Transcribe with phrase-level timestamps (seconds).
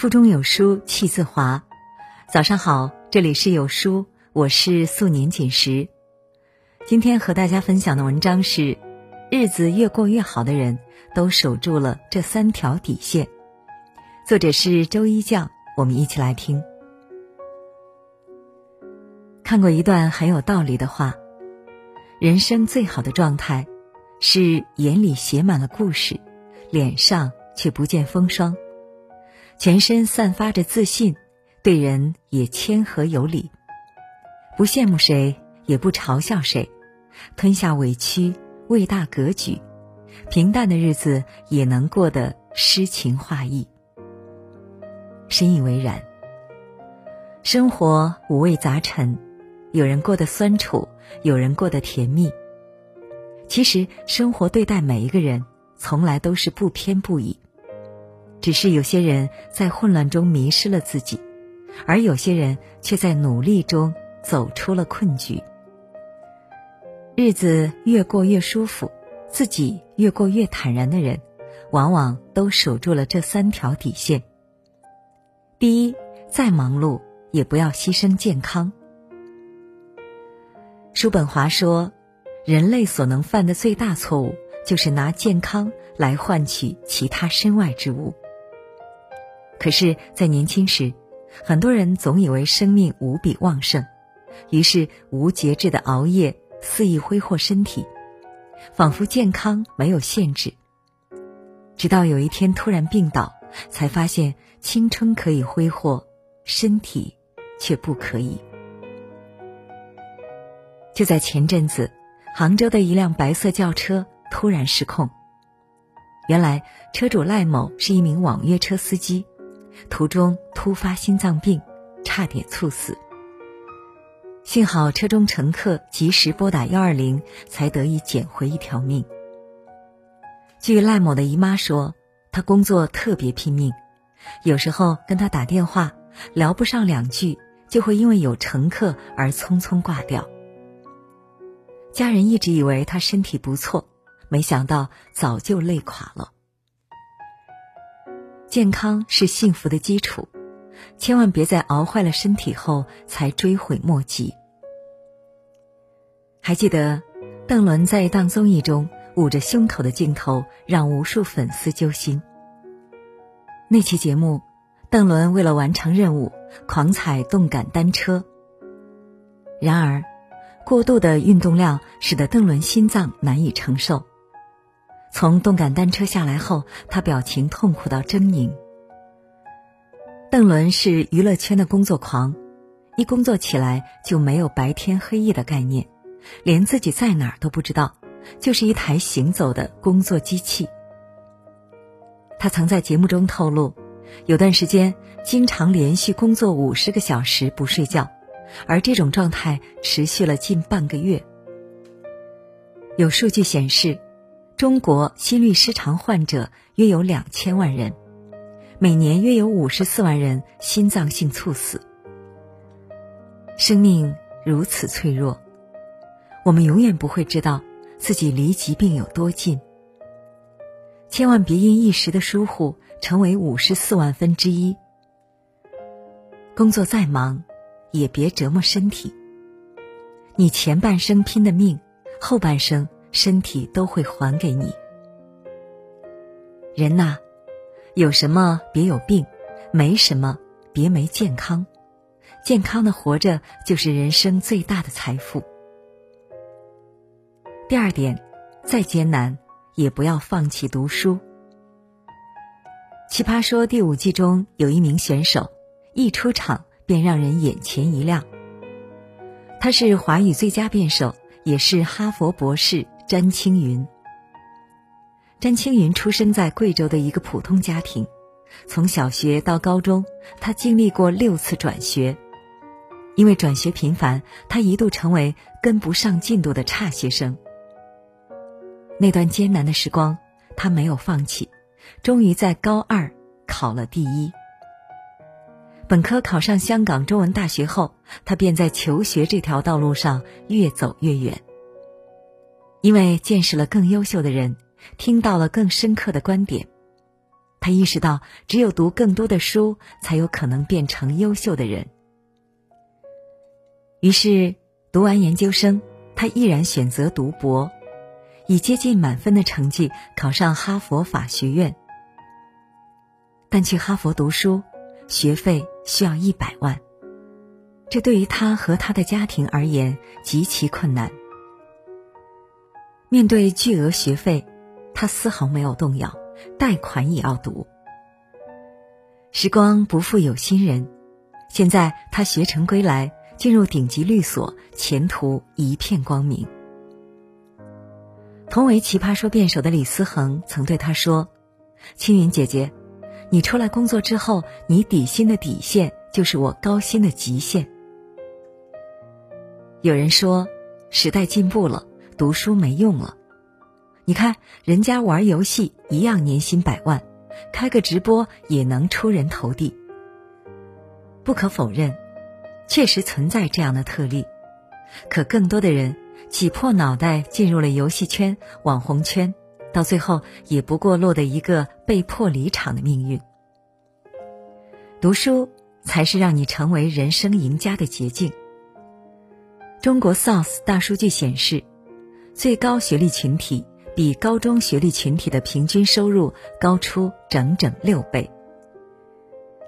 [0.00, 1.62] 腹中有书气自华。
[2.32, 5.88] 早上好，这里是有书，我是素年锦时。
[6.86, 8.78] 今天和大家分享的文章是：
[9.30, 10.78] 日子越过越好的人，
[11.14, 13.28] 都守住了这三条底线。
[14.26, 16.64] 作者是周一酱，我们一起来听。
[19.44, 21.14] 看过一段很有道理的话：
[22.18, 23.66] 人生最好的状态，
[24.18, 26.18] 是眼里写满了故事，
[26.70, 28.56] 脸上却不见风霜。
[29.60, 31.16] 全身散发着自信，
[31.62, 33.50] 对人也谦和有礼，
[34.56, 36.70] 不羡慕谁，也不嘲笑谁，
[37.36, 38.32] 吞下委屈，
[38.68, 39.60] 为大格局，
[40.30, 43.68] 平淡的日子也能过得诗情画意。
[45.28, 46.02] 深以为然。
[47.42, 49.18] 生活五味杂陈，
[49.72, 50.88] 有人过得酸楚，
[51.20, 52.32] 有人过得甜蜜。
[53.46, 55.44] 其实，生活对待每一个人，
[55.76, 57.38] 从来都是不偏不倚。
[58.40, 61.20] 只是有些人在混乱中迷失了自己，
[61.86, 65.42] 而有些人却在努力中走出了困局。
[67.16, 68.90] 日子越过越舒服，
[69.28, 71.20] 自己越过越坦然的人，
[71.70, 74.22] 往往都守住了这三条底线。
[75.58, 75.94] 第一，
[76.28, 77.00] 再忙碌
[77.32, 78.72] 也不要牺牲健康。
[80.94, 81.92] 叔本华说
[82.46, 84.34] ：“人类所能犯的最大错误，
[84.66, 88.14] 就是拿健康来换取其他身外之物。”
[89.60, 90.94] 可是，在年轻时，
[91.44, 93.84] 很多人总以为生命无比旺盛，
[94.48, 97.84] 于是无节制的熬夜，肆意挥霍身体，
[98.72, 100.54] 仿佛健康没有限制。
[101.76, 103.34] 直到有一天突然病倒，
[103.68, 106.06] 才发现青春可以挥霍，
[106.44, 107.14] 身体
[107.60, 108.40] 却不可以。
[110.94, 111.92] 就在前阵子，
[112.34, 115.10] 杭州的一辆白色轿车突然失控。
[116.28, 116.62] 原来，
[116.94, 119.26] 车主赖某是一名网约车司机。
[119.88, 121.60] 途中突发心脏病，
[122.04, 122.96] 差点猝死。
[124.42, 129.04] 幸好车中乘客及时拨打幺二零，才得以捡回一条命。
[130.60, 131.94] 据赖某的姨妈说，
[132.32, 133.72] 她工作特别拼命，
[134.44, 135.92] 有时候跟她打电话
[136.34, 137.38] 聊不上两句，
[137.68, 140.28] 就会因为有乘客而匆匆挂掉。
[141.92, 143.88] 家人一直以为她身体不错，
[144.28, 146.32] 没想到早就累垮了。
[148.50, 150.26] 健康是幸福的基础，
[150.98, 154.34] 千万别在熬坏了身体后才追悔莫及。
[156.42, 157.00] 还记得
[157.46, 162.20] 邓伦在一档综艺中捂着胸口的镜头，让无数粉丝揪心。
[163.68, 164.40] 那期节目，
[164.90, 166.32] 邓伦为了完成任务，
[166.66, 168.24] 狂踩动感单车。
[169.60, 170.02] 然而，
[170.66, 174.06] 过度的运动量使得邓伦心脏难以承受。
[175.12, 178.52] 从动感单车下来后，他表情痛苦到狰狞。
[180.30, 182.34] 邓伦是娱乐圈的工作狂，
[182.96, 185.88] 一工作起来就没有白天黑夜的概念，
[186.44, 187.96] 连自己在哪儿都不知道，
[188.38, 190.68] 就是一台行走的工作机器。
[192.38, 193.74] 他曾在节目中透露，
[194.26, 194.94] 有段时间
[195.24, 198.08] 经常连续工作五十个小时不睡觉，
[198.68, 201.24] 而这种状态持续了近半个月。
[202.96, 203.98] 有数据显示。
[204.60, 207.94] 中国心律失常患者约有两千万人，
[208.78, 211.80] 每年约有五十四万人心脏性猝死。
[213.56, 215.40] 生命如此脆弱，
[216.44, 217.62] 我们永远不会知道
[217.96, 219.58] 自己离疾病有多近。
[221.08, 224.76] 千万别因一时的疏忽成为五十四万分之一。
[226.54, 227.44] 工作再忙，
[227.92, 229.14] 也别折磨身体。
[230.36, 231.80] 你前半生拼的命，
[232.20, 232.86] 后半生。
[233.12, 234.72] 身体都会还给你。
[236.74, 237.18] 人呐，
[237.94, 239.26] 有什么别有病，
[239.72, 240.38] 没什么
[240.72, 241.66] 别没健康。
[242.44, 245.42] 健康的活着就是人生最大的财富。
[247.68, 248.22] 第二点，
[248.64, 249.36] 再艰难
[249.74, 251.18] 也不要放弃读书。
[253.10, 255.50] 奇葩说第五季中有一名选手，
[255.92, 258.24] 一出场便让人眼前一亮。
[259.60, 261.14] 他是华语最佳辩手，
[261.44, 262.86] 也是哈佛博士。
[263.10, 263.88] 詹青云。
[265.40, 268.06] 詹青云出生在贵州的一个普通家庭，
[268.68, 270.04] 从小学到高中，
[270.40, 272.16] 他经历过六次转学。
[273.16, 277.36] 因为转学频繁，他一度成为跟不上进度的差学生。
[279.00, 280.16] 那段艰难的时光，
[280.56, 281.50] 他没有放弃，
[282.04, 283.12] 终于在高二
[283.44, 284.30] 考了第一。
[285.88, 287.92] 本科考上香港中文大学后，
[288.24, 291.42] 他便在求学这条道路上越走越远。
[292.80, 294.56] 因为见识了更优秀的人，
[294.96, 296.66] 听到了更深刻的观点，
[297.60, 301.88] 他意识到，只有读更多的书，才有可能变成优秀的人。
[304.00, 304.54] 于是，
[304.92, 305.82] 读完研究生，
[306.16, 307.70] 他毅然选择读博，
[308.46, 311.76] 以接近满分的成绩考上哈佛法学院。
[313.50, 314.62] 但去哈佛读书，
[315.06, 316.80] 学费需要一百万，
[317.90, 321.10] 这对于他和他的家庭而言极其困难。
[323.12, 324.46] 面对巨额学费，
[324.94, 326.16] 他丝毫没有动摇。
[326.58, 327.66] 贷款也要读。
[329.32, 330.88] 时光不负有心人，
[331.50, 336.46] 现在他学成归来，进入顶级律所，前途一片光明。
[338.48, 341.28] 同为奇葩说辩手的李思恒曾对他说
[341.94, 342.72] ：“青云姐姐，
[343.28, 347.68] 你出来工作之后，你底薪的底线就是我高薪的极限。”
[349.82, 350.46] 有人说，
[350.90, 351.86] 时代进步了，
[352.20, 353.16] 读书没用了。
[354.04, 357.02] 你看，人家玩游戏一样年薪百万，
[357.50, 359.74] 开个直播也能出人头地。
[361.24, 361.96] 不可否认，
[362.68, 364.26] 确实存在这样的特例，
[365.08, 365.96] 可更多的人
[366.28, 369.34] 挤破脑袋进入了游戏圈、网红圈，
[369.72, 373.18] 到最后也不过落得一个被迫离场的命运。
[375.00, 375.48] 读书
[375.84, 378.30] 才是让你成为人生赢家的捷径。
[379.80, 381.64] 中国 SOS 大数据显示，
[382.40, 383.66] 最高学历群体。
[383.94, 388.30] 比高中学历群体的平均收入高出整整六倍。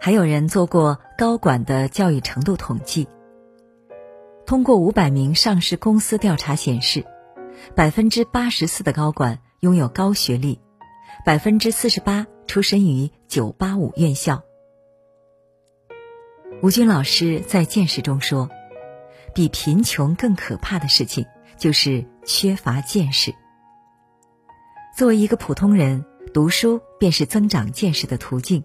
[0.00, 3.06] 还有人做过高管的教育程度统计，
[4.46, 7.04] 通过五百名上市公司调查显示，
[7.74, 10.58] 百分之八十四的高管拥有高学历，
[11.26, 14.42] 百分之四十八出身于九八五院校。
[16.62, 18.48] 吴军老师在见识中说，
[19.34, 21.26] 比贫穷更可怕的事情
[21.58, 23.34] 就是缺乏见识。
[24.96, 26.04] 作为一个普通人，
[26.34, 28.62] 读书便是增长见识的途径。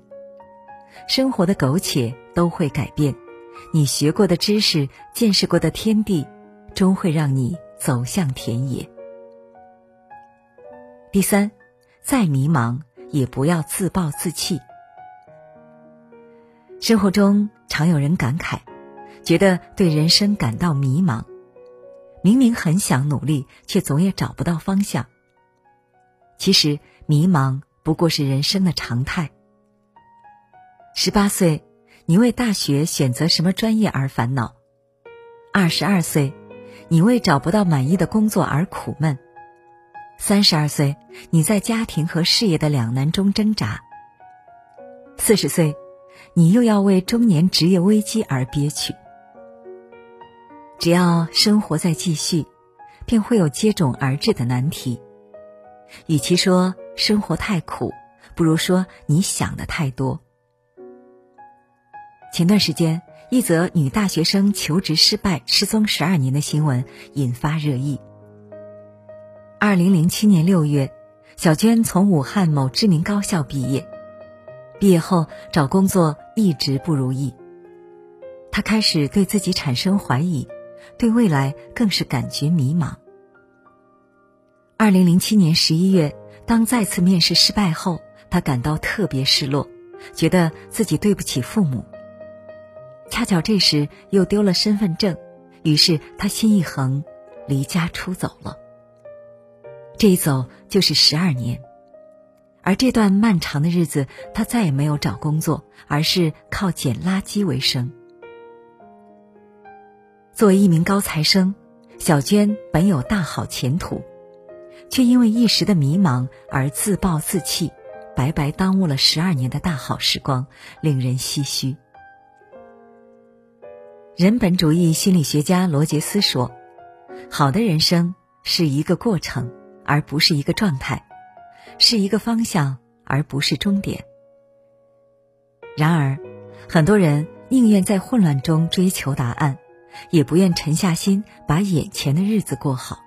[1.07, 3.15] 生活的苟且都会改变，
[3.73, 6.25] 你学过的知识、见识过的天地，
[6.73, 8.89] 终会让你走向田野。
[11.11, 11.51] 第三，
[12.01, 14.59] 再迷茫也不要自暴自弃。
[16.79, 18.59] 生活中常有人感慨，
[19.23, 21.23] 觉得对人生感到迷茫，
[22.27, 25.05] 明明很想努力，却总也找不到方向。
[26.37, 29.29] 其实，迷茫不过是人生的常态。
[30.93, 31.63] 十八岁，
[32.05, 34.55] 你为大学选择什么专业而烦恼；
[35.53, 36.33] 二十二岁，
[36.89, 39.15] 你为找不到满意的工作而苦闷；
[40.17, 40.97] 三十二岁，
[41.29, 43.79] 你在家庭和事业的两难中挣扎；
[45.17, 45.73] 四十岁，
[46.33, 48.93] 你又要为中年职业危机而憋屈。
[50.79, 52.45] 只要生活在继续，
[53.05, 55.01] 便会有接踵而至的难题。
[56.05, 57.93] 与其说生活太苦，
[58.35, 60.19] 不如说你想的太多。
[62.33, 63.01] 前段时间，
[63.31, 67.99] 一则女大学生求职失败、失踪十二年的新闻引发热议。
[69.59, 70.91] 二零零七年六月，
[71.35, 73.87] 小娟从武汉某知名高校毕业，
[74.79, 77.33] 毕业后找工作一直不如意。
[78.51, 80.47] 她开始对自己产生怀疑，
[80.97, 82.95] 对未来更是感觉迷茫。
[84.77, 87.99] 二零零七年十一月，当再次面试失败后，
[88.29, 89.67] 他感到特别失落，
[90.13, 91.83] 觉得自己对不起父母。
[93.09, 95.17] 恰巧这时又丢了身份证，
[95.63, 97.03] 于是他心一横，
[97.47, 98.57] 离家出走了。
[99.97, 101.61] 这一走就是十二年，
[102.61, 107.91] 而这段漫长的日子，他再也没有找工作，而是靠捡垃圾为生。
[110.37, 111.55] 作为一名高材生，
[111.97, 114.03] 小娟本有大好前途。
[114.87, 117.71] 却因为一时的迷茫而自暴自弃，
[118.15, 120.45] 白白耽误了十二年的大好时光，
[120.79, 121.75] 令人唏嘘。
[124.15, 126.51] 人本主义心理学家罗杰斯说
[127.31, 128.13] ：“好的人生
[128.43, 129.51] 是一个过程，
[129.85, 130.99] 而不是一个状态；
[131.79, 134.05] 是一个方向，而不是终点。”
[135.75, 136.19] 然而，
[136.69, 139.57] 很多人宁愿在混乱中追求答案，
[140.09, 142.99] 也不愿沉下心把眼前的日子过好。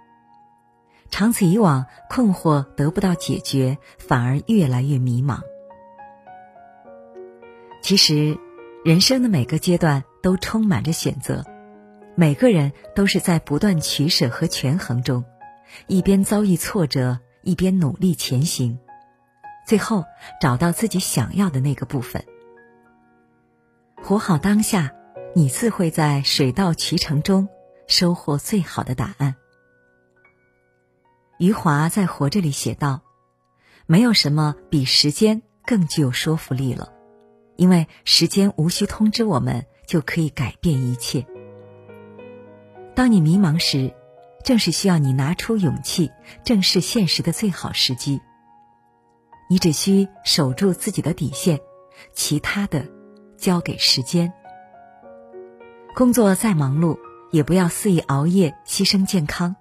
[1.11, 5.41] 长此以往，困惑得不到解决，反而越来越迷茫。
[7.83, 8.39] 其实，
[8.85, 11.45] 人生的每个阶段都充满着选择，
[12.15, 15.25] 每个人都是在不断取舍和权衡中，
[15.89, 18.79] 一边遭遇挫折，一边努力前行，
[19.67, 20.05] 最后
[20.41, 22.25] 找到自己想要的那个部分。
[24.01, 24.93] 活好当下，
[25.33, 27.49] 你自会在水到渠成中
[27.87, 29.37] 收获最好的答案。
[31.39, 33.01] 余华在《活着》里写道
[33.87, 36.93] ：“没有什么比时间更具有说服力了，
[37.57, 41.25] 因为时间无需通知我们，就可以改变一切。
[42.97, 43.95] 当你迷茫时，
[44.45, 46.11] 正是需要你拿出勇气
[46.45, 48.21] 正视现实的最好时机。
[49.49, 51.61] 你只需守住自己的底线，
[52.13, 52.85] 其他的
[53.37, 54.33] 交给时间。
[55.95, 56.99] 工作再忙碌，
[57.31, 59.55] 也不要肆意熬夜牺牲健康；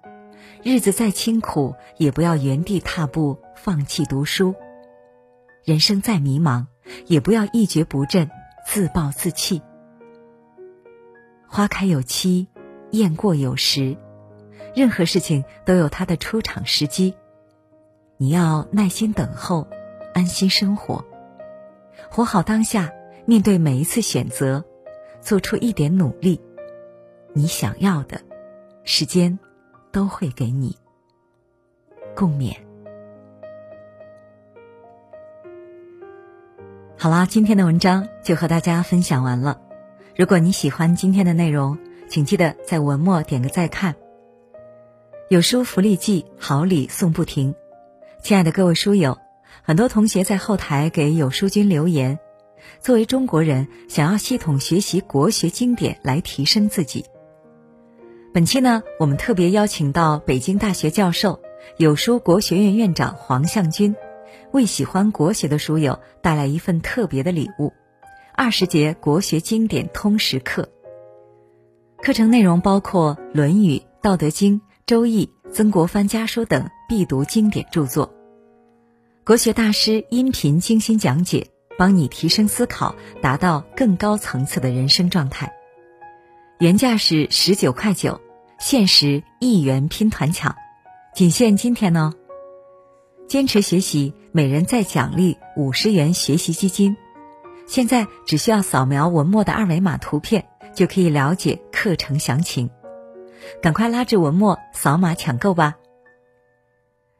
[0.62, 4.54] 日子再清苦，也不要原地踏步放弃读书。
[5.64, 6.66] 人生再迷茫，
[7.06, 8.30] 也不要一蹶不振
[8.64, 9.60] 自暴自弃。
[11.46, 12.48] 花开有期，
[12.90, 13.96] 雁过有时，
[14.74, 17.14] 任何事情都有它的出场时机。
[18.16, 19.66] 你要耐心等候。
[20.12, 21.04] 安心生活，
[22.10, 22.90] 活好当下，
[23.26, 24.64] 面对每一次选择，
[25.20, 26.40] 做出一点努力，
[27.32, 28.20] 你想要的，
[28.84, 29.38] 时间
[29.92, 30.76] 都会给你。
[32.14, 32.54] 共勉。
[36.96, 39.60] 好啦，今天的文章就和大家分享完了。
[40.16, 43.94] 如果你喜欢今天的内容，请记得在文末点个再看。
[45.28, 47.54] 有书福利季，好礼送不停。
[48.22, 49.18] 亲爱的各位书友。
[49.62, 52.18] 很多同学在后台给有书君留言，
[52.80, 57.04] 作为中国人，想要系统学习国学经典来提升自己。
[58.32, 61.40] 本期呢，我们特别邀请到北京大学教授、
[61.76, 63.94] 有书国学院院长黄向军，
[64.52, 67.72] 为喜欢国学的书友带来一份特别的礼物——
[68.36, 70.68] 二十节国学经典通识课。
[72.02, 78.14] 课程内容包括《论语》《道德经》《周易》《曾国藩家书》等必读经典著作。
[79.22, 81.48] 国学大师音频精心讲解，
[81.80, 85.50] 帮你提升思考，达到更高层次的人生状态。
[86.58, 88.20] 原价是十九块九，
[88.58, 90.54] 限时一元拼团抢，
[91.14, 92.12] 仅限今天哦。
[93.26, 96.98] 坚持学习，每人再奖励五十元学习基金。
[97.66, 100.44] 现在只需要扫描文末的二维码图片，
[100.74, 102.68] 就可以了解课程详情。
[103.62, 105.76] 赶快拉至文末扫码抢购吧。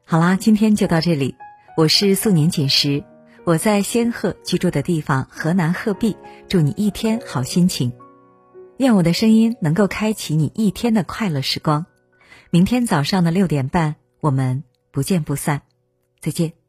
[0.05, 1.33] 好啦，今天就到这里。
[1.75, 3.03] 我是素年锦时，
[3.43, 6.15] 我在仙鹤居住的地方河南鹤壁，
[6.47, 7.91] 祝你一天好心情。
[8.77, 11.85] 愿我的声音能够开启你一天的快乐时光。
[12.51, 15.63] 明天早上的六点半，我们不见不散。
[16.19, 16.60] 再见。